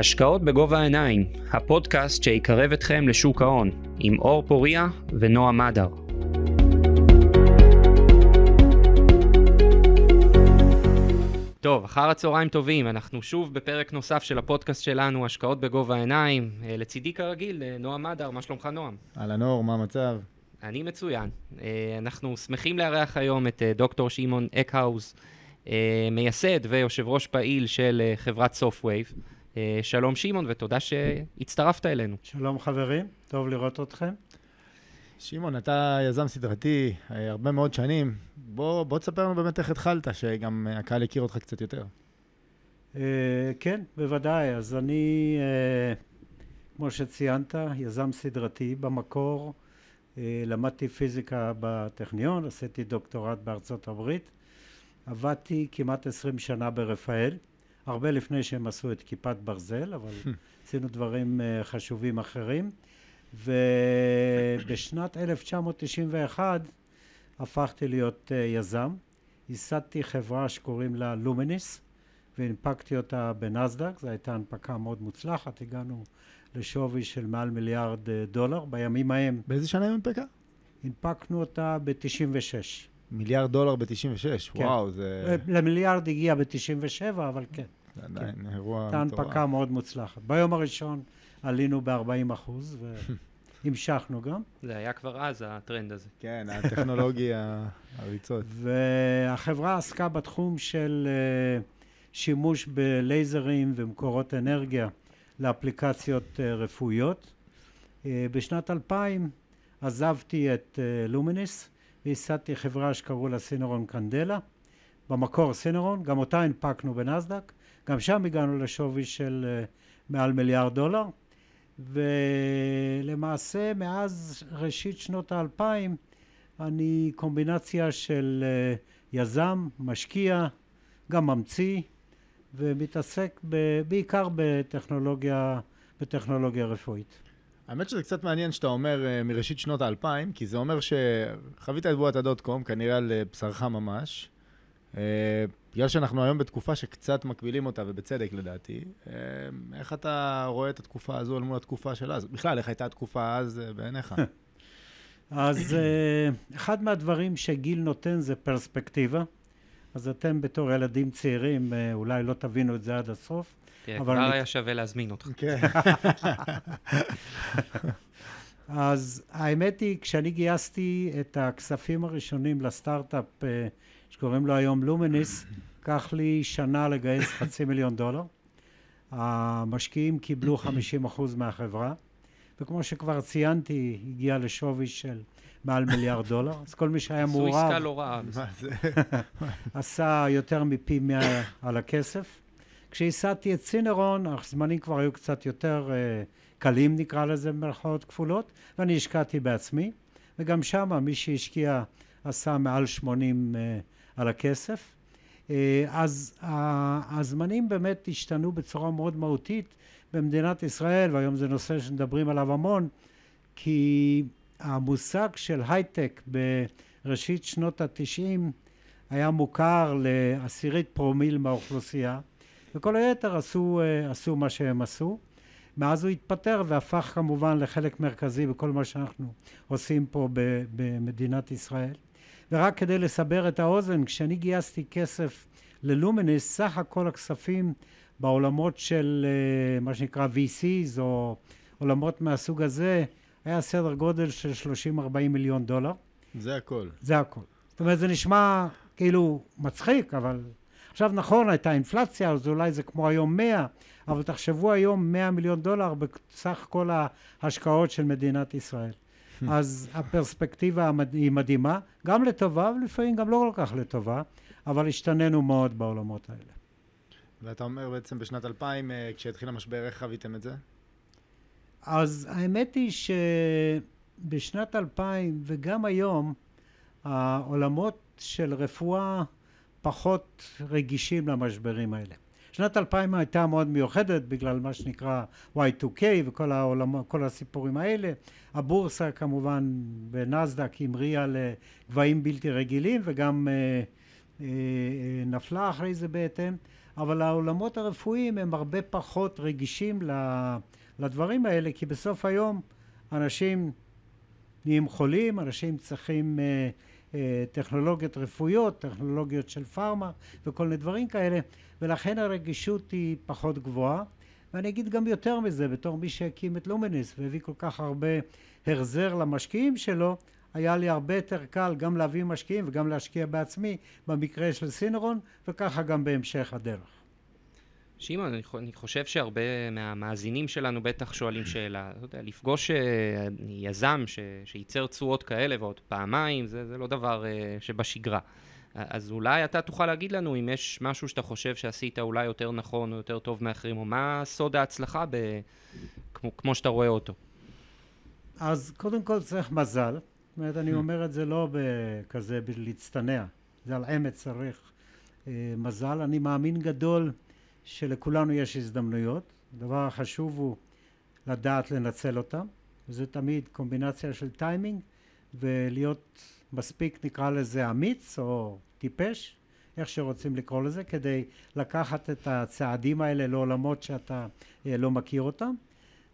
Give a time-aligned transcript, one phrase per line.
[0.00, 4.86] השקעות בגובה העיניים, הפודקאסט שיקרב אתכם לשוק ההון, עם אור פוריה
[5.20, 5.88] ונועה מדר.
[11.60, 16.50] טוב, אחר הצהריים טובים, אנחנו שוב בפרק נוסף של הפודקאסט שלנו, השקעות בגובה העיניים.
[16.64, 18.96] אה, לצידי כרגיל, אה, נועם מדר, מה שלומך נועם?
[19.18, 20.16] אהלן אור, מה המצב?
[20.62, 21.30] אני מצוין.
[21.62, 25.14] אה, אנחנו שמחים לארח היום את דוקטור שמעון אקהאוז,
[26.10, 29.12] מייסד ויושב ראש פעיל של חברת Sofwave.
[29.82, 32.16] שלום שמעון, ותודה שהצטרפת אלינו.
[32.22, 34.14] שלום חברים, טוב לראות אתכם.
[35.18, 38.14] שמעון, אתה יזם סדרתי הרבה מאוד שנים.
[38.36, 41.84] בוא, בוא תספר לנו באמת איך התחלת, שגם הקהל הכיר אותך קצת יותר.
[42.94, 42.98] Uh,
[43.60, 44.54] כן, בוודאי.
[44.54, 49.54] אז אני, uh, כמו שציינת, יזם סדרתי במקור.
[50.14, 54.30] Uh, למדתי פיזיקה בטכניון, עשיתי דוקטורט בארצות הברית.
[55.06, 57.36] עבדתי כמעט עשרים שנה ברפאל,
[57.90, 60.10] הרבה לפני שהם עשו את כיפת ברזל, אבל
[60.66, 62.70] עשינו דברים uh, חשובים אחרים.
[63.34, 66.62] ובשנת 1991
[67.38, 68.94] הפכתי להיות uh, יזם.
[69.48, 71.80] ייסדתי חברה שקוראים לה לומניס
[72.38, 76.04] והנפקתי אותה בנסדק, זו הייתה הנפקה מאוד מוצלחת, הגענו
[76.54, 79.42] לשווי של מעל מיליארד uh, דולר בימים ההם.
[79.46, 80.24] באיזה שנה היא הונפקה?
[80.84, 82.90] הנפקנו אותה ב-96.
[83.10, 84.64] מיליארד דולר ב-96, כן.
[84.64, 85.24] וואו, זה...
[85.28, 87.66] אה, למיליארד הגיע ב-97, אבל כן.
[87.96, 88.46] זה עדיין כן.
[88.46, 88.94] אירוע מטורף.
[88.94, 90.22] הייתה הנפקה מאוד מוצלחת.
[90.22, 91.02] ביום הראשון
[91.42, 92.78] עלינו ב-40 אחוז,
[93.64, 94.42] והמשכנו גם.
[94.62, 96.08] זה היה כבר אז הטרנד הזה.
[96.20, 97.64] כן, הטכנולוגיה,
[97.98, 98.44] הריצות.
[98.48, 101.62] והחברה עסקה בתחום של אה,
[102.12, 104.88] שימוש בלייזרים ומקורות אנרגיה
[105.38, 107.32] לאפליקציות אה, רפואיות.
[108.06, 109.30] אה, בשנת 2000
[109.80, 111.70] עזבתי את לומניס
[112.06, 114.38] וייסדתי חברה שקראו לה סינרון קנדלה.
[115.10, 117.52] במקור סינרון, גם אותה הנפקנו בנסדק,
[117.90, 119.64] גם שם הגענו לשווי של
[120.10, 121.04] מעל מיליארד דולר.
[123.02, 125.96] ולמעשה מאז ראשית שנות האלפיים
[126.60, 128.74] אני קומבינציה של אה,
[129.12, 130.46] יזם, משקיע,
[131.10, 131.80] גם ממציא
[132.54, 133.56] ומתעסק ב,
[133.88, 135.60] בעיקר בטכנולוגיה,
[136.00, 137.22] בטכנולוגיה רפואית.
[137.68, 141.96] האמת שזה קצת מעניין שאתה אומר uh, מראשית שנות האלפיים, כי זה אומר שחווית את
[141.96, 144.30] בועת הדוט קום, כנראה על בשרך ממש.
[145.74, 149.12] בגלל שאנחנו היום בתקופה שקצת מקבילים אותה, ובצדק לדעתי, אה,
[149.74, 152.24] איך אתה רואה את התקופה הזו אל מול התקופה של אז?
[152.26, 154.14] בכלל, איך הייתה התקופה אז אה, בעיניך?
[155.30, 159.24] אז אה, אחד מהדברים שגיל נותן זה פרספקטיבה.
[159.94, 163.54] אז אתם בתור ילדים צעירים אולי לא תבינו את זה עד הסוף.
[163.84, 164.32] כן, כבר אני...
[164.32, 165.28] היה שווה להזמין אותך.
[165.36, 165.56] כן.
[168.68, 173.24] אז האמת היא, כשאני גייסתי את הכספים הראשונים לסטארט-אפ
[174.10, 175.46] שקוראים לו היום לומניס,
[175.82, 178.22] לקח לי שנה לגייס חצי מיליון דולר.
[179.10, 181.92] המשקיעים קיבלו 50 אחוז מהחברה,
[182.60, 185.20] וכמו שכבר ציינתי, הגיע לשווי של
[185.64, 187.52] מעל מיליארד דולר, אז כל מי שהיה מעורב...
[187.52, 188.22] זו עסקה לא רעה.
[189.74, 192.40] עשה יותר מפי מאה על הכסף.
[192.90, 196.26] כשייסדתי את סינרון, הזמנים כבר היו קצת יותר uh,
[196.58, 199.92] קלים, נקרא לזה במירכאות כפולות, ואני השקעתי בעצמי,
[200.38, 201.82] וגם שם מי שהשקיע
[202.24, 203.58] עשה מעל 80 uh,
[204.20, 204.94] על הכסף.
[205.50, 206.34] אה, אז
[207.10, 209.74] הזמנים באמת השתנו בצורה מאוד מהותית
[210.12, 212.88] במדינת ישראל, והיום זה נושא שמדברים עליו המון,
[213.56, 214.22] כי
[214.58, 216.22] המושג של הייטק
[217.04, 218.52] בראשית שנות התשעים
[219.10, 222.20] היה מוכר לעשירית פרומיל מהאוכלוסייה,
[222.74, 225.18] וכל היתר עשו, אה, עשו מה שהם עשו.
[225.76, 229.32] מאז הוא התפטר והפך כמובן לחלק מרכזי בכל מה שאנחנו
[229.68, 230.28] עושים פה
[230.76, 231.94] במדינת ישראל.
[232.52, 235.46] ורק כדי לסבר את האוזן, כשאני גייסתי כסף
[235.82, 237.74] ללומינס, סך הכל הכספים
[238.20, 241.36] בעולמות של uh, מה שנקרא VCs או
[241.78, 243.04] עולמות מהסוג הזה,
[243.44, 244.50] היה סדר גודל של
[244.98, 245.00] 30-40
[245.30, 245.92] מיליון דולר.
[246.38, 246.88] זה הכל.
[247.02, 247.40] זה הכל.
[247.68, 250.40] זאת אומרת, זה נשמע כאילו מצחיק, אבל...
[250.90, 253.66] עכשיו נכון, הייתה אינפלציה, אז אולי זה כמו היום 100,
[254.08, 256.90] אבל תחשבו היום 100 מיליון דולר בסך כל
[257.42, 258.92] ההשקעות של מדינת ישראל.
[259.48, 264.22] אז הפרספקטיבה היא מדהימה, גם לטובה ולפעמים גם לא כל כך לטובה,
[264.66, 266.52] אבל השתננו מאוד בעולמות האלה.
[267.42, 270.54] ואתה אומר בעצם בשנת 2000, אה, כשהתחיל המשבר, איך חוויתם את זה?
[271.82, 272.90] אז האמת היא
[274.20, 276.34] שבשנת 2000 וגם היום,
[277.04, 279.22] העולמות של רפואה
[279.82, 282.14] פחות רגישים למשברים האלה.
[282.60, 285.24] שנת 2000 הייתה מאוד מיוחדת בגלל מה שנקרא
[285.56, 288.12] Y2K וכל העולם, כל הסיפורים האלה.
[288.54, 289.72] הבורסה כמובן
[290.10, 293.82] בנסדק המריאה לגבהים בלתי רגילים וגם אה,
[294.40, 294.46] אה,
[295.26, 296.56] נפלה אחרי זה בהתאם.
[296.96, 300.02] אבל העולמות הרפואיים הם הרבה פחות רגישים
[300.98, 302.60] לדברים האלה, כי בסוף היום
[303.12, 303.72] אנשים
[304.64, 306.70] נהיים חולים, אנשים צריכים אה, אה,
[307.52, 310.10] טכנולוגיות רפואיות, טכנולוגיות של פארמה
[310.46, 311.38] וכל מיני דברים כאלה,
[311.82, 314.02] ולכן הרגישות היא פחות גבוהה.
[314.54, 318.08] ואני אגיד גם יותר מזה, בתור מי שהקים את לומניס והביא כל כך הרבה
[318.66, 320.16] החזר למשקיעים שלו,
[320.54, 325.82] היה לי הרבה יותר קל גם להביא משקיעים וגם להשקיע בעצמי במקרה של סינרון, וככה
[325.82, 326.99] גם בהמשך הדרך.
[328.00, 332.76] שמעון, אני חושב שהרבה מהמאזינים שלנו בטח שואלים שאלה, אתה יודע, לפגוש אה,
[333.48, 338.18] יזם ש, שייצר תשואות כאלה ועוד פעמיים, זה, זה לא דבר אה, שבשגרה.
[338.74, 342.92] אז אולי אתה תוכל להגיד לנו אם יש משהו שאתה חושב שעשית אולי יותר נכון
[342.92, 345.16] או יותר טוב מאחרים, או מה סוד ההצלחה ב...
[346.14, 347.14] כמו, כמו שאתה רואה אותו.
[348.40, 349.94] אז קודם כל צריך מזל.
[349.94, 351.48] זאת אומרת, אני אומר את זה לא
[352.08, 353.24] כזה להצטנע,
[353.66, 354.72] זה על אמת צריך
[355.26, 356.00] אה, מזל.
[356.00, 357.12] אני מאמין גדול
[357.64, 359.32] שלכולנו יש הזדמנויות.
[359.56, 360.56] הדבר החשוב הוא
[361.26, 362.46] לדעת לנצל אותם,
[362.88, 364.80] וזה תמיד קומבינציה של טיימינג
[365.34, 366.18] ולהיות
[366.52, 369.36] מספיק נקרא לזה אמיץ או טיפש,
[369.76, 371.24] איך שרוצים לקרוא לזה, כדי
[371.56, 374.26] לקחת את הצעדים האלה לעולמות שאתה
[374.66, 375.54] אה, לא מכיר אותם.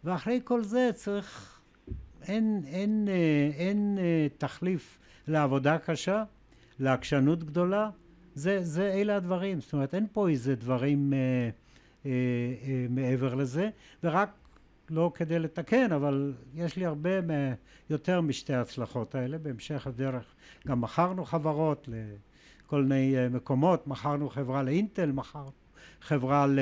[0.04, 1.60] ואחרי כל זה צריך,
[2.22, 6.25] אין, אין, אה, אין אה, תחליף לעבודה קשה,
[6.78, 7.90] לעקשנות גדולה,
[8.36, 11.18] זה, זה אלה הדברים, זאת אומרת אין פה איזה דברים אה,
[12.06, 13.70] אה, אה, מעבר לזה,
[14.04, 14.30] ורק
[14.90, 17.10] לא כדי לתקן, אבל יש לי הרבה
[17.90, 19.38] יותר משתי ההצלחות האלה.
[19.38, 20.24] בהמשך הדרך
[20.66, 25.50] גם מכרנו חברות לכל מיני אה, מקומות, מכרנו חברה לאינטל, מכרנו
[26.00, 26.58] חברה ל...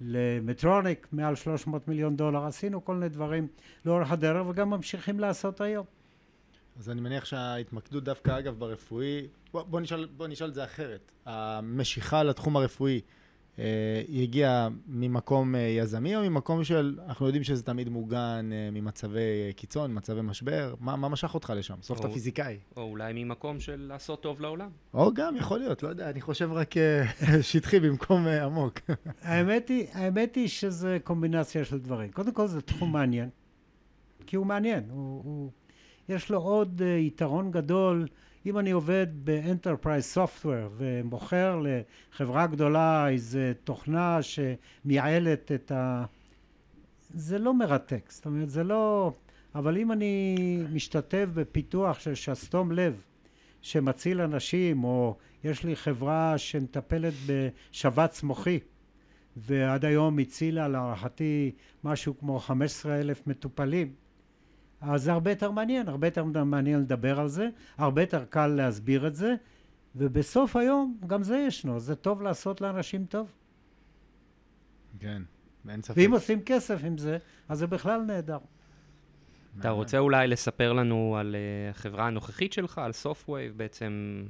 [0.00, 3.46] למטרוניק, מעל 300 מיליון דולר, עשינו כל מיני דברים
[3.84, 5.84] לאורך הדרך וגם ממשיכים לעשות היום.
[6.78, 11.12] אז אני מניח שההתמקדות דווקא אגב ברפואי, בוא, בוא, נשאל, בוא נשאל את זה אחרת.
[11.26, 13.00] המשיכה לתחום הרפואי,
[13.58, 18.68] אה, היא הגיעה ממקום אה, יזמי או ממקום של, אנחנו יודעים שזה תמיד מוגן אה,
[18.72, 20.74] ממצבי קיצון, מצבי משבר?
[20.80, 21.74] מה, מה משך אותך לשם?
[21.80, 22.58] בסוף אתה פיזיקאי.
[22.76, 24.70] או אולי ממקום של לעשות טוב לעולם.
[24.94, 26.74] או גם, יכול להיות, לא יודע, אני חושב רק
[27.50, 28.80] שטחי במקום עמוק.
[29.22, 32.10] האמת היא, האמת היא שזה קומבינציה של דברים.
[32.10, 33.28] קודם כל זה תחום מעניין,
[34.26, 34.84] כי הוא מעניין.
[34.90, 35.50] הוא, הוא,
[36.08, 38.06] יש לו עוד יתרון גדול.
[38.46, 46.04] אם אני עובד ב enterprise software ומוכר לחברה גדולה איזה תוכנה שמייעלת את ה...
[47.10, 49.12] זה לא מרתק, זאת אומרת זה לא...
[49.54, 50.36] אבל אם אני
[50.72, 53.02] משתתף בפיתוח של שסתום לב
[53.62, 58.58] שמציל אנשים או יש לי חברה שמטפלת בשבץ מוחי
[59.36, 61.52] ועד היום הצילה להערכתי
[61.84, 63.92] משהו כמו 15 אלף מטופלים
[64.92, 67.48] אז זה הרבה יותר מעניין, הרבה יותר מעניין לדבר על זה,
[67.78, 69.34] הרבה יותר קל להסביר את זה,
[69.96, 73.32] ובסוף היום גם זה ישנו, זה טוב לעשות לאנשים טוב.
[75.00, 75.22] כן,
[75.68, 75.94] אין ספק.
[75.96, 78.38] ואם עושים כסף עם זה, אז זה בכלל נהדר.
[79.60, 84.22] אתה רוצה אולי לספר לנו על uh, החברה הנוכחית שלך, על Sofwave, בעצם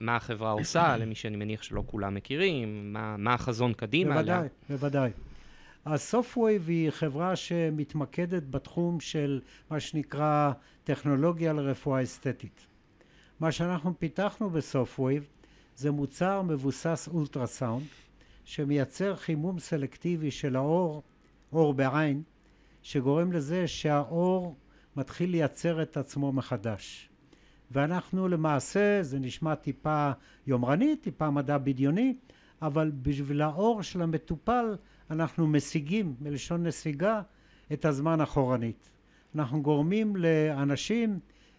[0.00, 4.14] מה החברה עושה, למי שאני מניח שלא כולם מכירים, מה, מה החזון קדימה?
[4.14, 5.10] בוודאי, בוודאי.
[5.86, 9.40] ה Sofwave היא חברה שמתמקדת בתחום של
[9.70, 10.52] מה שנקרא
[10.84, 12.66] טכנולוגיה לרפואה אסתטית.
[13.40, 15.26] מה שאנחנו פיתחנו ב Sofwave
[15.76, 17.84] זה מוצר מבוסס אולטרסאונד
[18.44, 21.02] שמייצר חימום סלקטיבי של האור,
[21.52, 22.22] אור בעין,
[22.82, 24.56] שגורם לזה שהאור
[24.96, 27.08] מתחיל לייצר את עצמו מחדש.
[27.70, 30.10] ואנחנו למעשה, זה נשמע טיפה
[30.46, 32.14] יומרני, טיפה מדע בדיוני,
[32.62, 34.76] אבל בשביל האור של המטופל
[35.10, 37.22] אנחנו משיגים, מלשון נסיגה,
[37.72, 38.90] את הזמן אחורנית.
[39.34, 41.18] אנחנו גורמים לאנשים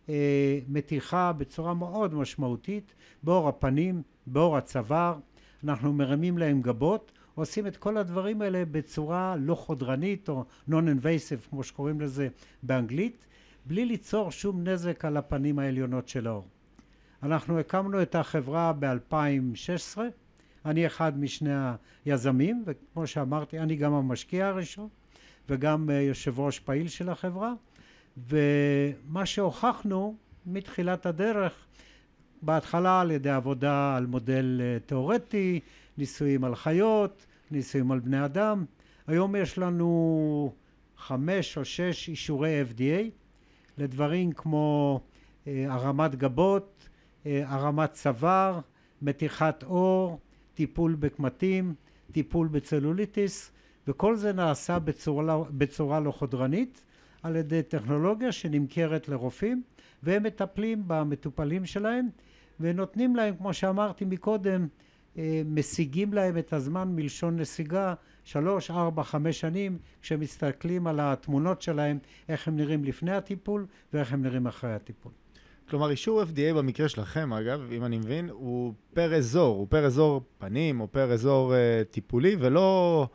[0.09, 2.93] אה, מתיחה בצורה מאוד משמעותית
[3.23, 5.15] באור הפנים, באור הצוואר,
[5.63, 11.63] אנחנו מרימים להם גבות, עושים את כל הדברים האלה בצורה לא חודרנית או non-invasive כמו
[11.63, 12.27] שקוראים לזה
[12.63, 13.25] באנגלית,
[13.65, 16.47] בלי ליצור שום נזק על הפנים העליונות של האור.
[17.23, 19.97] אנחנו הקמנו את החברה ב-2016
[20.65, 21.53] אני אחד משני
[22.05, 24.87] היזמים, וכמו שאמרתי, אני גם המשקיע הראשון
[25.49, 27.53] וגם אה, יושב ראש פעיל של החברה,
[28.17, 30.15] ומה שהוכחנו
[30.45, 31.53] מתחילת הדרך,
[32.41, 35.59] בהתחלה על ידי עבודה על מודל אה, תיאורטי,
[35.97, 38.65] ניסויים על חיות, ניסויים על בני אדם,
[39.07, 40.53] היום יש לנו
[40.97, 43.09] חמש או שש אישורי FDA
[43.77, 44.99] לדברים כמו
[45.47, 46.87] אה, הרמת גבות,
[47.25, 48.59] הרמת צוואר,
[49.01, 50.19] מתיחת עור,
[50.53, 51.73] טיפול בקמטים,
[52.11, 53.51] טיפול בצלוליטיס,
[53.87, 56.83] וכל זה נעשה בצורה, לא, בצורה לא חודרנית
[57.23, 59.63] על ידי טכנולוגיה שנמכרת לרופאים,
[60.03, 62.09] והם מטפלים במטופלים שלהם
[62.59, 64.67] ונותנים להם, כמו שאמרתי מקודם,
[65.17, 67.93] אה, משיגים להם את הזמן מלשון נסיגה
[68.23, 71.97] שלוש, ארבע, חמש שנים כשמסתכלים על התמונות שלהם,
[72.29, 75.11] איך הם נראים לפני הטיפול ואיך הם נראים אחרי הטיפול.
[75.71, 80.21] כלומר, אישור FDA במקרה שלכם, אגב, אם אני מבין, הוא פר אזור, הוא פר אזור
[80.37, 83.07] פנים או פר אזור uh, טיפולי, ולא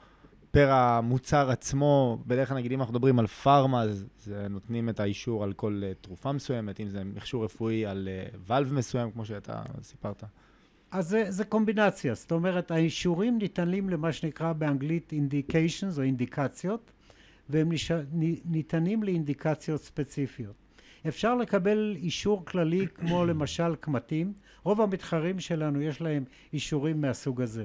[0.50, 2.18] פר המוצר עצמו.
[2.26, 4.04] בדרך כלל, נגיד, אם אנחנו מדברים על פארמה, אז
[4.50, 8.72] נותנים את האישור על כל uh, תרופה מסוימת, אם זה מכשור רפואי על uh, ולב
[8.72, 10.24] מסוים, כמו שאתה סיפרת.
[10.90, 16.92] אז זה, זה קומבינציה, זאת אומרת, האישורים ניתנים למה שנקרא באנגלית אינדיקיישנס או אינדיקציות,
[17.48, 17.70] והם
[18.44, 20.65] ניתנים לאינדיקציות ספציפיות.
[21.08, 24.32] אפשר לקבל אישור כללי כמו למשל קמטים,
[24.62, 27.64] רוב המתחרים שלנו יש להם אישורים מהסוג הזה.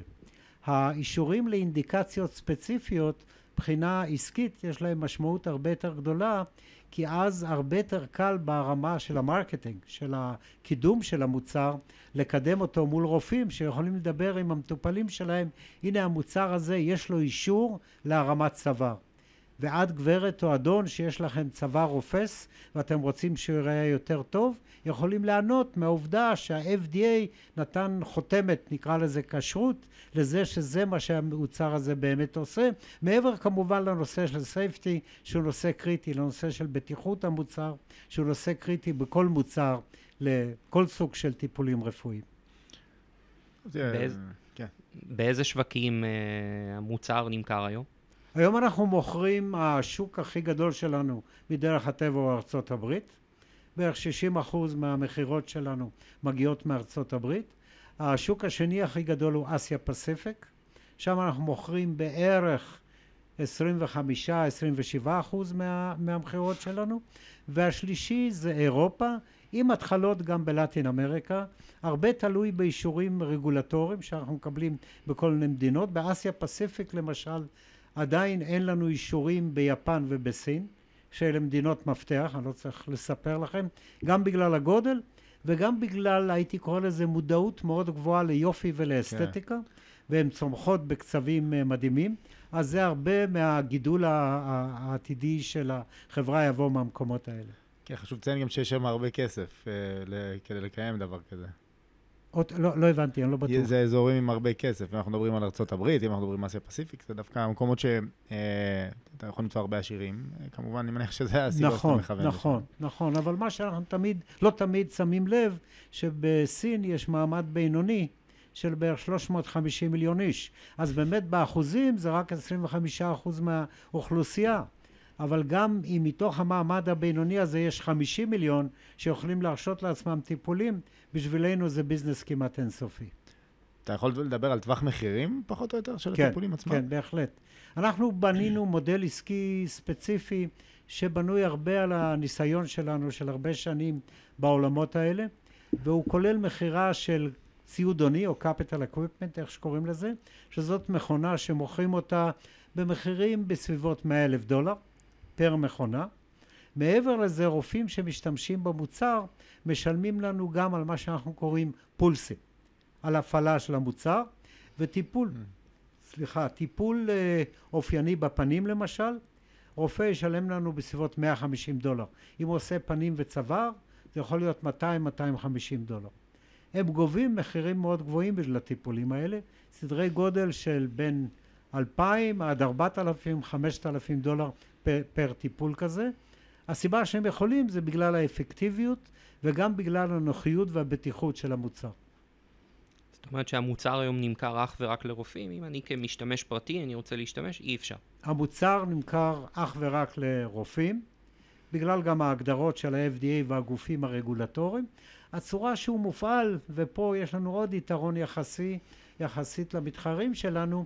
[0.65, 6.43] האישורים לאינדיקציות ספציפיות מבחינה עסקית יש להם משמעות הרבה יותר גדולה
[6.91, 11.75] כי אז הרבה יותר קל ברמה של ה marketing, של הקידום של המוצר,
[12.15, 15.49] לקדם אותו מול רופאים שיכולים לדבר עם המטופלים שלהם,
[15.83, 18.95] הנה המוצר הזה יש לו אישור להרמת צוואר.
[19.61, 25.25] ועד גברת או אדון שיש לכם צוואר רופס ואתם רוצים שהוא ייראה יותר טוב, יכולים
[25.25, 27.27] לענות מהעובדה שה-FDA
[27.57, 32.69] נתן חותמת, נקרא לזה כשרות, לזה שזה מה שהמוצר הזה באמת עושה,
[33.01, 37.73] מעבר כמובן לנושא של סייפטי, שהוא נושא קריטי, לנושא של בטיחות המוצר,
[38.09, 39.79] שהוא נושא קריטי בכל מוצר,
[40.19, 42.21] לכל סוג של טיפולים רפואיים.
[43.73, 44.19] באיזה,
[44.55, 44.65] כן.
[45.03, 48.00] באיזה שווקים uh, המוצר נמכר היום?
[48.35, 53.13] היום אנחנו מוכרים, השוק הכי גדול שלנו מדרך הטבע הוא ארצות הברית,
[53.77, 55.89] בערך 60 אחוז מהמכירות שלנו
[56.23, 57.53] מגיעות מארצות הברית.
[57.99, 60.45] השוק השני הכי גדול הוא אסיה פסיפיק,
[60.97, 62.79] שם אנחנו מוכרים בערך
[63.39, 63.41] 25-27
[65.05, 67.01] אחוז מה, מהמכירות שלנו,
[67.47, 69.15] והשלישי זה אירופה,
[69.51, 71.45] עם התחלות גם בלטין אמריקה,
[71.83, 77.43] הרבה תלוי באישורים רגולטוריים שאנחנו מקבלים בכל מיני מדינות, באסיה פסיפיק למשל
[77.95, 80.67] עדיין אין לנו אישורים ביפן ובסין,
[81.11, 83.67] שאלה מדינות מפתח, אני לא צריך לספר לכם,
[84.05, 85.01] גם בגלל הגודל
[85.45, 89.61] וגם בגלל, הייתי קורא לזה, מודעות מאוד גבוהה ליופי ולאסתטיקה, כן.
[90.09, 92.15] והן צומחות בקצבים אה, מדהימים,
[92.51, 97.51] אז זה הרבה מהגידול העתידי של החברה יבוא מהמקומות האלה.
[97.85, 99.73] כן, חשוב לציין גם שיש שם הרבה כסף אה,
[100.43, 101.47] כדי לקיים דבר כזה.
[102.31, 103.63] עוד, לא, לא הבנתי, אני לא בטוח.
[103.63, 104.93] זה אזורים עם הרבה כסף.
[104.93, 108.05] אם אנחנו מדברים על ארה"ב, אם אנחנו מדברים על אסיה פסיפיק, זה דווקא מקומות שאתה
[109.23, 110.23] אה, יכול למצוא הרבה עשירים.
[110.51, 112.27] כמובן, אני מניח שזה הסיבה נכון, שאתה מכוון.
[112.27, 112.85] נכון, לשם.
[112.85, 115.57] נכון, אבל מה שאנחנו תמיד, לא תמיד שמים לב,
[115.91, 118.07] שבסין יש מעמד בינוני.
[118.53, 120.51] של בערך 350 מיליון איש.
[120.77, 124.63] אז באמת באחוזים זה רק 25 אחוז מהאוכלוסייה.
[125.21, 130.81] אבל גם אם מתוך המעמד הבינוני הזה יש 50 מיליון שיכולים להרשות לעצמם טיפולים,
[131.13, 133.09] בשבילנו זה ביזנס כמעט אינסופי.
[133.83, 136.71] אתה יכול לדבר על טווח מחירים, פחות או יותר, של כן, הטיפולים עצמם?
[136.71, 137.29] כן, בהחלט.
[137.77, 140.47] אנחנו בנינו מודל עסקי ספציפי
[140.87, 143.99] שבנוי הרבה על הניסיון שלנו של הרבה שנים
[144.39, 145.25] בעולמות האלה,
[145.83, 147.31] והוא כולל מכירה של
[147.65, 150.11] ציוד הוני או capital equipment, איך שקוראים לזה,
[150.49, 152.31] שזאת מכונה שמוכרים אותה
[152.75, 154.73] במחירים בסביבות 100 אלף דולר.
[155.35, 156.05] פר מכונה.
[156.75, 159.25] מעבר לזה רופאים שמשתמשים במוצר
[159.65, 162.37] משלמים לנו גם על מה שאנחנו קוראים פולסים,
[163.03, 164.23] על הפעלה של המוצר
[164.79, 165.61] וטיפול, mm.
[166.03, 169.11] סליחה, טיפול אה, אופייני בפנים למשל,
[169.75, 172.05] רופא ישלם לנו בסביבות 150 דולר.
[172.39, 173.69] אם הוא עושה פנים וצוואר
[174.13, 174.67] זה יכול להיות 200-250
[175.85, 176.09] דולר.
[176.73, 179.39] הם גובים מחירים מאוד גבוהים בשביל הטיפולים האלה,
[179.73, 181.27] סדרי גודל של בין
[181.75, 184.49] 2,000 עד 4,000, 5,000 דולר
[184.83, 186.09] פר, פר טיפול כזה.
[186.67, 189.09] הסיבה שהם יכולים זה בגלל האפקטיביות
[189.43, 191.89] וגם בגלל הנוחיות והבטיחות של המוצר.
[193.13, 197.61] זאת אומרת שהמוצר היום נמכר אך ורק לרופאים, אם אני כמשתמש פרטי, אני רוצה להשתמש,
[197.61, 197.95] אי אפשר.
[198.23, 201.01] המוצר נמכר אך ורק לרופאים,
[201.73, 204.85] בגלל גם ההגדרות של ה-FDA והגופים הרגולטוריים.
[205.33, 208.79] הצורה שהוא מופעל, ופה יש לנו עוד יתרון יחסי,
[209.19, 210.85] יחסית למתחרים שלנו,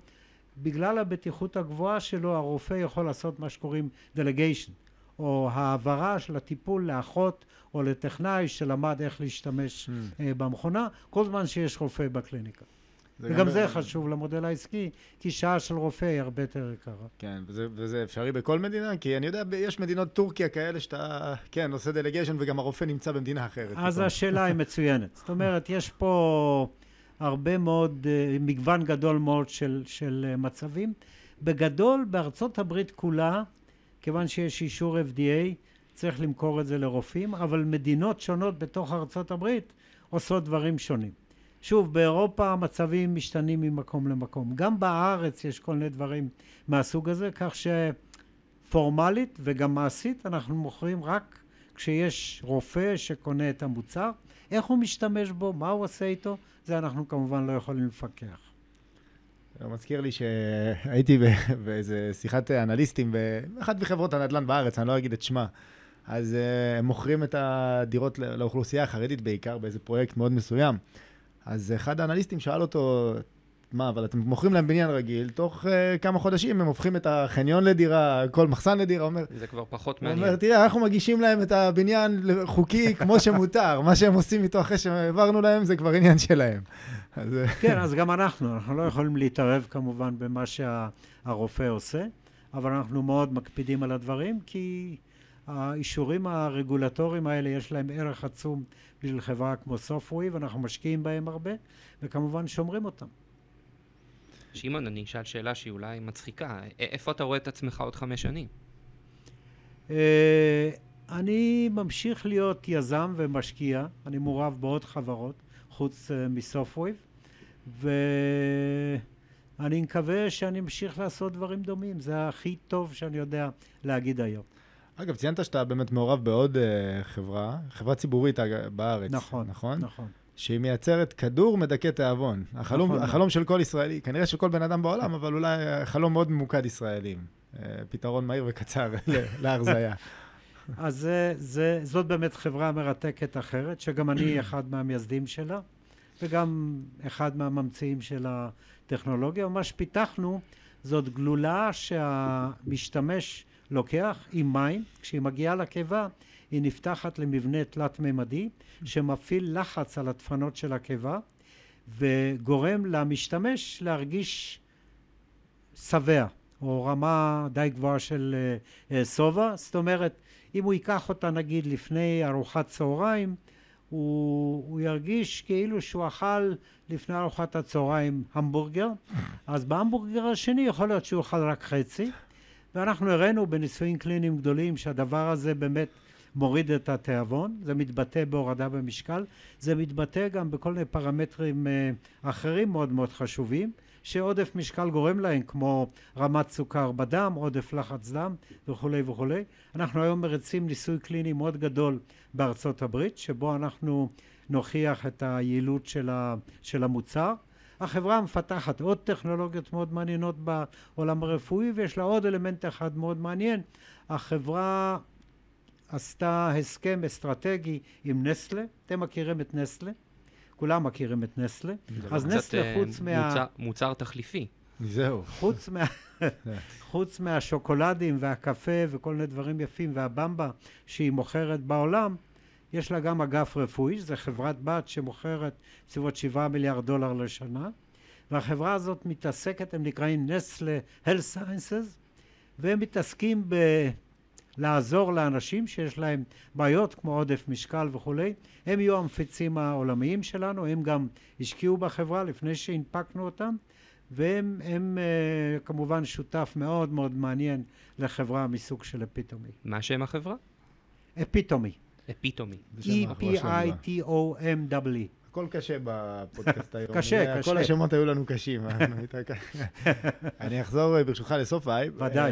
[0.58, 4.72] בגלל הבטיחות הגבוהה שלו הרופא יכול לעשות מה שקוראים delegation
[5.20, 10.22] או העברה של הטיפול לאחות או לטכנאי שלמד איך להשתמש mm.
[10.38, 12.66] במכונה כל זמן שיש רופא בקליניקה.
[13.20, 13.68] זה וגם זה ב...
[13.68, 16.94] חשוב למודל העסקי, כי שעה של רופא היא הרבה יותר יקרה.
[17.20, 18.98] כן, וזה, וזה אפשרי בכל מדינה?
[18.98, 23.46] כי אני יודע, יש מדינות טורקיה כאלה שאתה, כן, עושה דלגיישן וגם הרופא נמצא במדינה
[23.46, 23.74] אחרת.
[23.76, 24.00] אז.
[24.00, 25.16] השאלה היא מצוינת.
[25.16, 26.68] זאת אומרת, יש פה...
[27.20, 30.94] הרבה מאוד, אה, מגוון גדול מאוד של, של אה, מצבים.
[31.42, 33.44] בגדול, בארצות הברית כולה,
[34.02, 35.54] כיוון שיש אישור FDA,
[35.94, 39.74] צריך למכור את זה לרופאים, אבל מדינות שונות בתוך ארצות הברית
[40.10, 41.12] עושות דברים שונים.
[41.62, 44.56] שוב, באירופה המצבים משתנים ממקום למקום.
[44.56, 46.30] גם בארץ יש כל מיני דברים
[46.68, 47.54] מהסוג הזה, כך
[48.66, 51.40] שפורמלית וגם מעשית אנחנו מוכרים רק
[51.76, 54.12] כשיש רופא שקונה את המוצר.
[54.52, 58.40] איך הוא משתמש בו, מה הוא עושה איתו, זה אנחנו כמובן לא יכולים לפקח.
[59.60, 61.20] זה מזכיר לי שהייתי
[61.66, 63.16] באיזה שיחת אנליסטים
[63.56, 65.46] באחת מחברות הנדל"ן בארץ, אני לא אגיד את שמה.
[66.08, 70.78] אז uh, הם מוכרים את הדירות לאוכלוסייה החרדית בעיקר, באיזה פרויקט מאוד מסוים.
[71.46, 73.14] אז אחד האנליסטים שאל אותו,
[73.76, 75.68] מה, אבל אתם מוכרים להם בניין רגיל, תוך uh,
[76.02, 79.24] כמה חודשים הם הופכים את החניון לדירה, כל מחסן לדירה, אומר...
[79.38, 80.20] זה כבר פחות מעניין.
[80.20, 84.62] הוא אומר, תראה, אנחנו מגישים להם את הבניין חוקי כמו שמותר, מה שהם עושים איתו
[84.62, 86.62] אחרי שהעברנו להם זה כבר עניין שלהם.
[87.16, 87.30] אז...
[87.62, 92.06] כן, אז גם אנחנו, אנחנו לא יכולים להתערב כמובן במה שהרופא עושה,
[92.54, 94.96] אבל אנחנו מאוד מקפידים על הדברים, כי
[95.48, 98.64] האישורים הרגולטוריים האלה יש להם ערך עצום
[99.04, 101.52] בשביל חברה כמו סופווי, ואנחנו משקיעים בהם הרבה,
[102.04, 103.08] וכמובן שומרים אותם.
[104.56, 106.62] שמעון, אני אשאל שאלה שהיא אולי מצחיקה.
[106.80, 108.48] איפה אתה רואה את עצמך עוד חמש שנים?
[109.90, 110.70] אה,
[111.10, 115.36] אני ממשיך להיות יזם ומשקיע, אני מעורב בעוד חברות
[115.70, 116.96] חוץ אה, מסופוויב,
[117.80, 123.50] ואני מקווה שאני אמשיך לעשות דברים דומים, זה הכי טוב שאני יודע
[123.84, 124.44] להגיד היום.
[124.96, 126.60] אגב, ציינת שאתה באמת מעורב בעוד uh,
[127.04, 128.40] חברה, חברה ציבורית
[128.76, 129.12] בארץ.
[129.12, 129.80] נכון, נכון.
[129.80, 130.08] נכון.
[130.36, 132.44] שהיא מייצרת כדור מדכא תיאבון.
[132.56, 133.04] החלום, נכון.
[133.04, 136.66] החלום של כל ישראלי, כנראה של כל בן אדם בעולם, אבל אולי חלום מאוד ממוקד
[136.66, 137.18] ישראלים.
[137.54, 137.58] Uh,
[137.90, 138.92] פתרון מהיר וקצר
[139.42, 139.94] להרזייה.
[140.78, 145.60] אז זה, זה, זאת באמת חברה מרתקת אחרת, שגם אני אחד מהמייסדים שלה,
[146.22, 149.48] וגם אחד מהממציאים של הטכנולוגיה.
[149.48, 150.40] ומה שפיתחנו
[150.84, 156.08] זאת גלולה שהמשתמש לוקח עם מים, כשהיא מגיעה לקיבה
[156.52, 158.50] היא נפתחת למבנה תלת-ממדי
[158.84, 161.20] שמפעיל לחץ על הדפנות של הקיבה
[161.98, 164.60] וגורם למשתמש להרגיש
[165.76, 166.26] שבע
[166.62, 168.36] או רמה די גבוהה של
[168.92, 170.20] אה, שובע, זאת אומרת
[170.56, 173.36] אם הוא ייקח אותה נגיד לפני ארוחת צהריים
[173.90, 176.54] הוא, הוא ירגיש כאילו שהוא אכל
[176.90, 178.88] לפני ארוחת הצהריים המבורגר.
[179.48, 182.12] אז בהמבורגר השני יכול להיות שהוא אכל רק חצי.
[182.76, 185.88] ואנחנו הראינו בניסויים קליניים גדולים שהדבר הזה באמת
[186.36, 189.26] מוריד את התיאבון, זה מתבטא בהורדה במשקל,
[189.60, 193.72] זה מתבטא גם בכל מיני פרמטרים אה, אחרים מאוד מאוד חשובים,
[194.04, 198.36] שעודף משקל גורם להם, כמו רמת סוכר בדם, עודף לחץ דם
[198.68, 199.44] וכולי וכולי.
[199.76, 202.00] אנחנו היום מריצים ניסוי קליני מאוד גדול
[202.34, 204.10] בארצות הברית, שבו אנחנו
[204.50, 205.86] נוכיח את היעילות
[206.62, 207.34] של המוצר.
[207.80, 213.62] החברה מפתחת עוד טכנולוגיות מאוד מעניינות בעולם הרפואי ויש לה עוד אלמנט אחד מאוד מעניין
[214.10, 214.98] החברה
[215.90, 218.64] עשתה הסכם אסטרטגי עם נסלה.
[218.86, 219.92] אתם מכירים את נסלה?
[220.56, 221.74] כולם מכירים את נסלה.
[222.12, 223.28] אז נסלה אה, חוץ מה...
[223.28, 224.48] מוצר, מוצר תחליפי.
[224.80, 225.24] זהו.
[225.24, 225.86] חוץ, מה...
[226.92, 230.50] חוץ מהשוקולדים והקפה וכל מיני דברים יפים והבמבה
[230.86, 232.16] שהיא מוכרת בעולם
[232.74, 235.56] יש לה גם אגף רפואי, שזו חברת בת שמוכרת
[235.88, 237.70] בסביבות 7 מיליארד דולר לשנה,
[238.32, 241.88] והחברה הזאת מתעסקת, הם נקראים נסלה Health Sciences,
[242.60, 243.44] והם מתעסקים
[244.58, 246.24] בלעזור לאנשים שיש להם
[246.56, 248.34] בעיות כמו עודף משקל וכולי,
[248.66, 251.08] הם יהיו המפיצים העולמיים שלנו, הם גם
[251.40, 253.56] השקיעו בחברה לפני שהנפקנו אותם,
[254.12, 257.64] והם הם, uh, כמובן שותף מאוד מאוד מעניין
[258.00, 259.50] לחברה מסוג של אפיטומי.
[259.64, 260.36] מה שם החברה?
[261.22, 261.72] Epitomee.
[262.12, 262.58] Epitomee.
[262.80, 264.06] E-P-I-T-O-M-E.
[265.30, 266.94] הכל קשה בפודקאסט היום.
[266.94, 267.52] קשה, קשה.
[267.52, 268.62] כל השמות היו לנו קשים.
[270.42, 272.02] אני אחזור ברשותך ל Sofwave.
[272.02, 272.32] ודאי.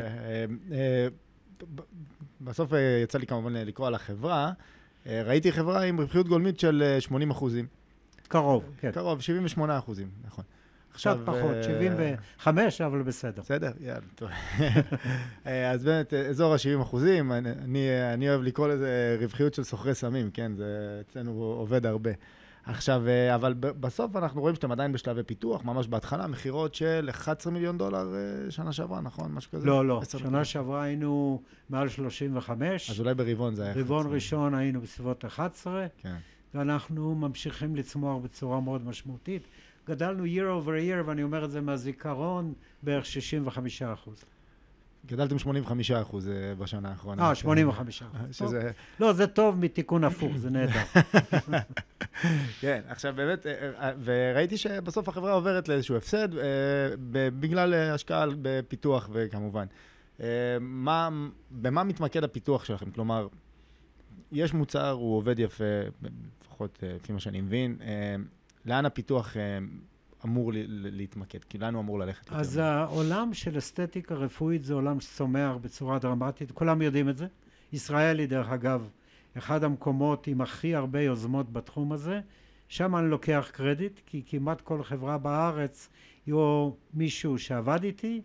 [2.43, 2.71] בסוף
[3.03, 4.51] יצא לי כמובן לקרוא על החברה.
[5.05, 7.67] ראיתי חברה עם רווחיות גולמית של 80 אחוזים.
[8.27, 8.91] קרוב, כן.
[8.91, 10.43] קרוב, 78 אחוזים, נכון.
[10.93, 13.41] קצת פחות, 75, אבל בסדר.
[13.41, 14.29] בסדר, יאללה, טוב.
[15.73, 20.51] אז באמת, אזור ה-70 אחוזים, אני, אני אוהב לקרוא לזה רווחיות של סוחרי סמים, כן?
[20.55, 22.11] זה אצלנו עובד הרבה.
[22.65, 23.03] עכשיו,
[23.35, 28.13] אבל בסוף אנחנו רואים שאתם עדיין בשלבי פיתוח, ממש בהתחלה, מכירות של 11 מיליון דולר
[28.49, 29.31] שנה שעברה, נכון?
[29.31, 29.65] משהו כזה?
[29.65, 30.01] לא, לא.
[30.17, 32.89] שנה שעברה היינו מעל 35.
[32.89, 33.73] אז אולי ברבעון זה היה...
[33.75, 35.87] רבעון ראשון היינו בסביבות 11.
[35.97, 36.15] כן.
[36.53, 39.47] ואנחנו ממשיכים לצמוח בצורה מאוד משמעותית.
[39.87, 44.23] גדלנו year over year, ואני אומר את זה מהזיכרון, בערך 65 אחוז.
[45.05, 47.29] גדלתם 85 אחוז אה, בשנה האחרונה.
[47.29, 48.19] אה, 85 אחוז.
[48.35, 48.71] שזה...
[48.99, 50.81] לא, זה טוב מתיקון הפוך, זה נהדר.
[52.61, 56.29] כן, עכשיו באמת, אה, אה, וראיתי שבסוף החברה עוברת לאיזשהו הפסד,
[57.11, 59.65] בגלל השקעה בפיתוח וכמובן.
[60.59, 61.09] מה,
[61.51, 62.91] במה מתמקד הפיתוח שלכם?
[62.91, 63.27] כלומר,
[64.31, 65.63] יש מוצר, הוא עובד יפה,
[66.41, 67.77] לפחות לפי מה שאני מבין.
[68.65, 69.57] לאן הפיתוח אה,
[70.25, 71.43] אמור להתמקד?
[71.43, 72.27] כי לאן הוא אמור ללכת?
[72.27, 72.57] יותר אז?
[72.57, 77.27] העולם של אסתטיקה רפואית זה עולם שצומח בצורה דרמטית, כולם יודעים את זה.
[77.73, 78.89] ישראל היא דרך אגב
[79.37, 82.21] אחד המקומות עם הכי הרבה יוזמות בתחום הזה.
[82.67, 85.89] שם אני לוקח קרדיט, כי כמעט כל חברה בארץ
[86.25, 88.21] היא או מישהו שעבד איתי,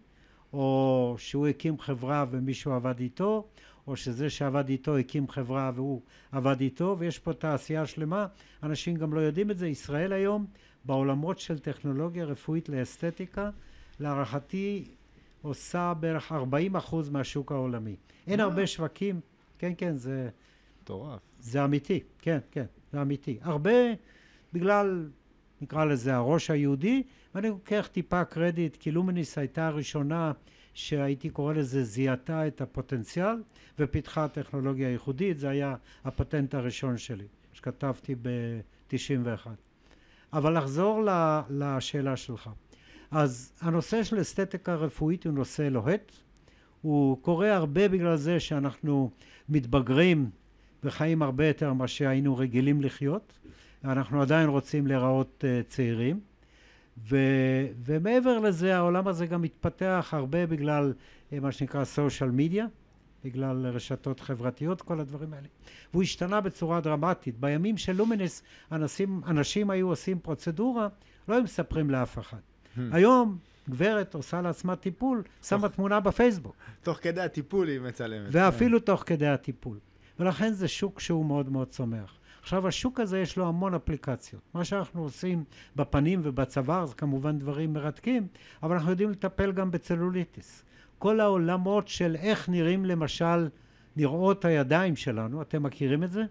[0.53, 3.47] או שהוא הקים חברה ומישהו עבד איתו,
[3.87, 8.27] או שזה שעבד איתו הקים חברה והוא עבד איתו, ויש פה תעשייה שלמה.
[8.63, 9.69] אנשים גם לא יודעים את זה.
[9.69, 10.47] ישראל היום
[10.89, 13.51] בעולמות של טכנולוגיה רפואית לאסתטיקה,
[14.01, 14.85] להערכתי
[15.43, 17.97] עושה בערך 40 אחוז מהשוק העולמי.
[18.27, 18.41] אין?
[18.41, 19.21] הרבה שווקים,
[19.59, 20.29] כן, כן, זה,
[20.83, 21.21] מטורף.
[21.41, 23.39] זה אמיתי, כן, כן, זה אמיתי.
[23.43, 23.71] הרבה
[24.53, 25.09] בגלל,
[25.61, 27.03] נקרא לזה, הראש היהודי,
[27.35, 30.33] ואני לוקח טיפה קרדיט, כי לומניס הייתה הראשונה
[30.75, 33.43] שהייתי קורא לזה זיהתה את הפוטנציאל
[33.79, 35.75] ופיתחה טכנולוגיה ייחודית, זה היה
[36.05, 39.68] הפטנט הראשון שלי, שכתבתי ב-91.
[40.33, 41.03] אבל לחזור
[41.51, 42.51] לשאלה שלך.
[43.11, 46.13] אז הנושא של אסתטיקה רפואית הוא נושא לוהט.
[46.83, 49.11] הוא קורה הרבה בגלל זה שאנחנו
[49.49, 50.31] מתבגרים
[50.85, 53.39] וחיים הרבה יותר ממה שהיינו רגילים לחיות.
[53.85, 56.21] אנחנו עדיין רוצים להיראות uh, צעירים.
[57.09, 57.17] ו,
[57.85, 60.93] ומעבר לזה העולם הזה גם מתפתח הרבה בגלל
[61.31, 62.63] uh, מה שנקרא social media,
[63.25, 65.47] בגלל רשתות חברתיות, כל הדברים האלה.
[65.93, 67.41] והוא השתנה בצורה דרמטית.
[67.41, 70.89] בימים של לומינס אנשים, אנשים היו עושים פרוצדורה,
[71.29, 72.39] לא היו מספרים לאף אחד.
[72.39, 72.81] Hmm.
[72.93, 73.39] היום
[73.71, 78.29] גברת עושה לעצמה טיפול, שמה תמונה בפייסבוק, תוך כדי הטיפול היא מצלמת.
[78.31, 79.79] ואפילו תוך כדי הטיפול.
[80.21, 82.19] ולכן זה שוק שהוא מאוד מאוד צומח.
[82.41, 84.43] עכשיו השוק הזה יש לו המון אפליקציות.
[84.55, 85.45] מה שאנחנו עושים
[85.77, 88.27] בפנים ובצוואר זה כמובן דברים מרתקים,
[88.63, 90.65] אבל אנחנו יודעים לטפל גם בצלוליטיס.
[90.99, 93.49] כל העולמות של איך נראים למשל,
[93.97, 96.23] נראות הידיים שלנו, אתם מכירים את זה?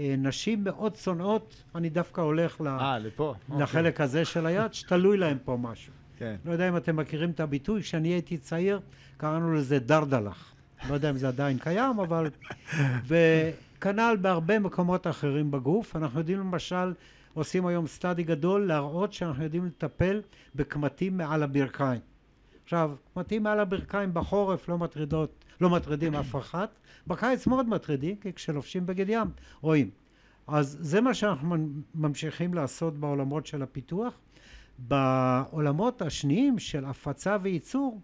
[0.00, 3.34] אה, נשים מאוד שונאות, אני דווקא הולך ל- אה, לפה.
[3.48, 3.62] אוקיי.
[3.62, 5.92] לחלק הזה של היד, שתלוי להם פה משהו.
[6.18, 6.36] כן.
[6.44, 8.80] לא יודע אם אתם מכירים את הביטוי, כשאני הייתי צעיר
[9.16, 10.54] קראנו לזה דרדלח.
[10.88, 12.30] לא יודע אם זה עדיין קיים, אבל...
[13.08, 15.96] וכנ"ל בהרבה מקומות אחרים בגוף.
[15.96, 16.92] אנחנו יודעים למשל,
[17.34, 20.20] עושים היום study גדול להראות שאנחנו יודעים לטפל
[20.54, 22.00] בקמטים מעל הברכיים.
[22.70, 28.32] עכשיו, קמטים מעל הברכיים בחורף לא מטרידות, לא מטרידים אף אחת, בקיץ מאוד מטרידים, כי
[28.32, 29.28] כשלובשים בגד ים
[29.60, 29.90] רואים.
[30.46, 31.56] אז זה מה שאנחנו
[31.94, 34.20] ממשיכים לעשות בעולמות של הפיתוח.
[34.78, 38.00] בעולמות השניים של הפצה וייצור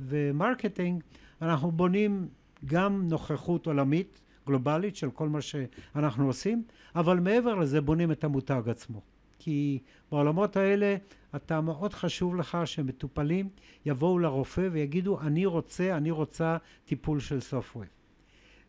[0.00, 1.02] ו marketing
[1.42, 2.28] אנחנו בונים
[2.64, 6.62] גם נוכחות עולמית גלובלית של כל מה שאנחנו עושים
[6.94, 9.00] אבל מעבר לזה בונים את המותג עצמו
[9.42, 9.78] כי
[10.10, 10.96] בעולמות האלה
[11.36, 13.48] אתה מאוד חשוב לך שמטופלים
[13.86, 17.84] יבואו לרופא ויגידו אני רוצה, אני רוצה טיפול של סופטוור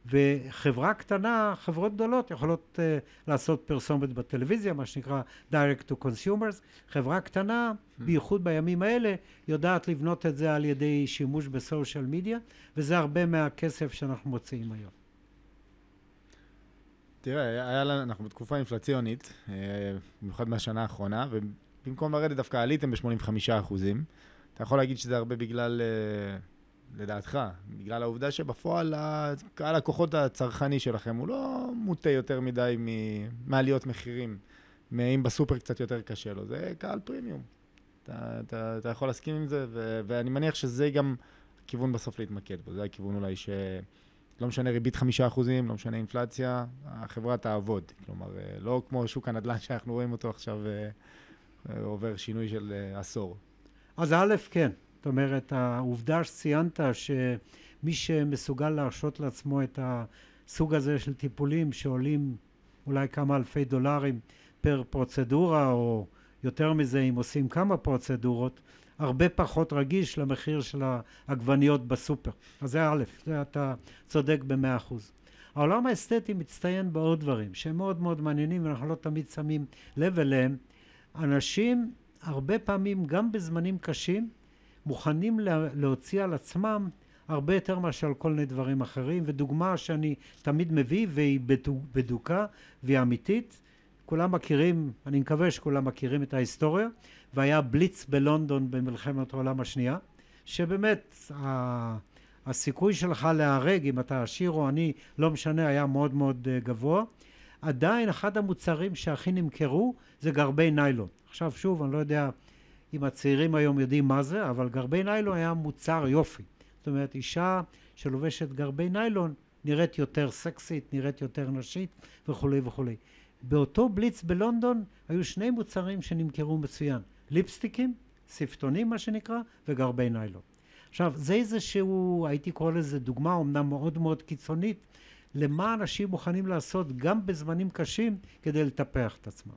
[0.06, 6.62] וחברה קטנה, חברות גדולות יכולות uh, לעשות פרסומת בטלוויזיה, מה שנקרא direct to consumers.
[6.90, 9.16] חברה קטנה, בייחוד בימים האלה,
[9.48, 12.38] יודעת לבנות את זה על ידי שימוש בסושיאל מדיה,
[12.78, 15.01] וזה הרבה מהכסף שאנחנו מוציאים היום.
[17.22, 19.54] תראה, היה לנו, אנחנו בתקופה אינפלציונית, אה,
[20.22, 23.30] במיוחד מהשנה האחרונה, ובמקום לרדת דווקא עליתם ב-85
[23.60, 24.04] אחוזים.
[24.54, 26.38] אתה יכול להגיד שזה הרבה בגלל, אה,
[27.04, 32.78] לדעתך, בגלל העובדה שבפועל הקהל הכוחות הצרכני שלכם הוא לא מוטה יותר מדי
[33.46, 34.38] מעליות מחירים.
[35.00, 37.42] אם בסופר קצת יותר קשה לו, זה קהל פרימיום.
[38.04, 41.16] אתה, אתה, אתה יכול להסכים עם זה, ו- ואני מניח שזה גם
[41.66, 42.74] הכיוון בסוף להתמקד בו.
[42.74, 43.50] זה הכיוון אולי ש...
[44.41, 47.91] לא משנה ריבית חמישה אחוזים, לא משנה אינפלציה, החברה תעבוד.
[48.06, 50.89] כלומר, אה, לא כמו שוק הנדל"ן שאנחנו רואים אותו עכשיו אה,
[51.69, 53.38] אה, עובר שינוי של עשור.
[53.97, 54.71] אז א', כן.
[54.95, 62.36] זאת אומרת, העובדה שציינת שמי שמסוגל להרשות לעצמו את הסוג הזה של טיפולים שעולים
[62.88, 64.19] אולי כמה אלפי דולרים
[64.62, 66.08] פר פרוצדורה, או
[66.43, 68.62] יותר מזה אם עושים כמה פרוצדורות,
[69.02, 70.84] הרבה פחות רגיש למחיר של
[71.28, 72.32] העגבניות בסופר.
[72.62, 73.74] אז זה א', זה אתה
[74.08, 75.12] צודק במאה אחוז.
[75.56, 79.66] העולם האסתטי מצטיין בעוד דברים שהם מאוד מאוד מעניינים ואנחנו לא תמיד שמים
[79.98, 80.58] לב אליהם.
[81.16, 84.30] אנשים הרבה פעמים גם בזמנים קשים
[84.86, 86.90] מוכנים לה, להוציא על עצמם
[87.28, 91.40] הרבה יותר מאשר על כל מיני דברים אחרים ודוגמה שאני תמיד מביא והיא
[91.94, 92.46] בדוקה
[92.84, 93.62] והיא אמיתית
[94.12, 96.88] כולם מכירים, אני מקווה שכולם מכירים את ההיסטוריה
[97.34, 99.98] והיה בליץ בלונדון במלחמת העולם השנייה
[100.46, 101.98] שבאמת ה...
[102.46, 107.04] הסיכוי שלך להיהרג אם אתה עשיר או עני לא משנה היה מאוד מאוד גבוה.
[107.62, 111.08] עדיין אחד המוצרים שהכי נמכרו זה גרבי ניילון.
[111.30, 112.30] עכשיו שוב אני לא יודע
[112.94, 116.44] אם הצעירים היום יודעים מה זה אבל גרבי ניילון היה מוצר יופי.
[116.78, 117.62] זאת אומרת אישה
[117.96, 119.34] שלובשת גרבי ניילון
[119.65, 121.89] נראית יותר סקסית נראית יותר נשית
[122.28, 122.96] וכולי וכולי.
[123.41, 127.00] באותו בליץ בלונדון היו שני מוצרים שנמכרו מצוין,
[127.32, 127.94] ליפסטיקים,
[128.38, 130.41] שפתונים מה שנקרא, וגרבי ניילון.
[130.89, 134.80] עכשיו, זה איזשהו, הייתי קורא לזה דוגמה אומנם מאוד מאוד קיצונית,
[135.36, 139.54] למה אנשים מוכנים לעשות גם בזמנים קשים כדי לטפח את עצמם.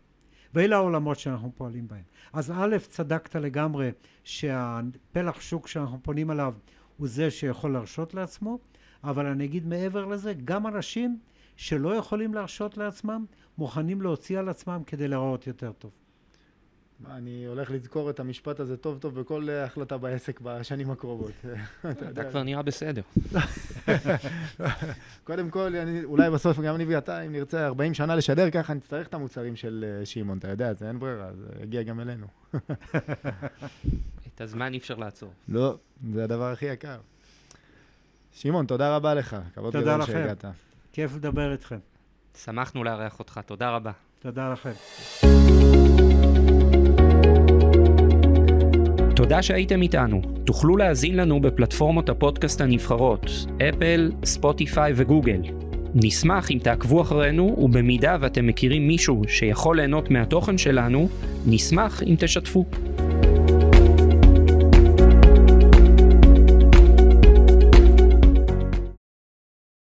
[0.55, 2.03] ואלה העולמות שאנחנו פועלים בהם.
[2.33, 3.91] אז א', צדקת לגמרי
[4.25, 6.55] שהפלח שוק שאנחנו פונים אליו
[6.97, 8.59] הוא זה שיכול להרשות לעצמו,
[9.05, 11.19] אבל אני אגיד מעבר לזה, גם אנשים
[11.57, 13.25] שלא יכולים להרשות לעצמם,
[13.59, 15.91] מוכנים להוציא על עצמם כדי להיראות יותר טוב.
[17.11, 21.33] אני הולך לזכור את המשפט הזה טוב טוב בכל החלטה בעסק בשנים הקרובות.
[22.11, 23.03] אתה כבר נראה בסדר.
[25.25, 29.07] קודם כל, אני, אולי בסוף גם אני ואתה, אם נרצה 40 שנה לשדר ככה, נצטרך
[29.07, 32.27] את המוצרים של אה, שמעון, אתה יודע, זה אין ברירה, זה יגיע גם אלינו.
[34.35, 35.33] את הזמן אי אפשר לעצור.
[35.49, 35.79] לא,
[36.13, 36.99] זה הדבר הכי יקר.
[38.33, 39.37] שמעון, תודה רבה לך.
[39.55, 40.45] כבוד גדול שהגעת.
[40.93, 41.79] כיף לדבר איתכם.
[42.37, 43.93] שמחנו לארח אותך, תודה רבה.
[44.19, 44.73] תודה לכם.
[49.25, 50.23] תודה שהייתם איתנו.
[50.45, 53.31] תוכלו להאזין לנו בפלטפורמות הפודקאסט הנבחרות,
[53.69, 55.41] אפל, ספוטיפיי וגוגל.
[55.95, 61.09] נשמח אם תעקבו אחרינו, ובמידה ואתם מכירים מישהו שיכול ליהנות מהתוכן שלנו,
[61.47, 62.65] נשמח אם תשתפו.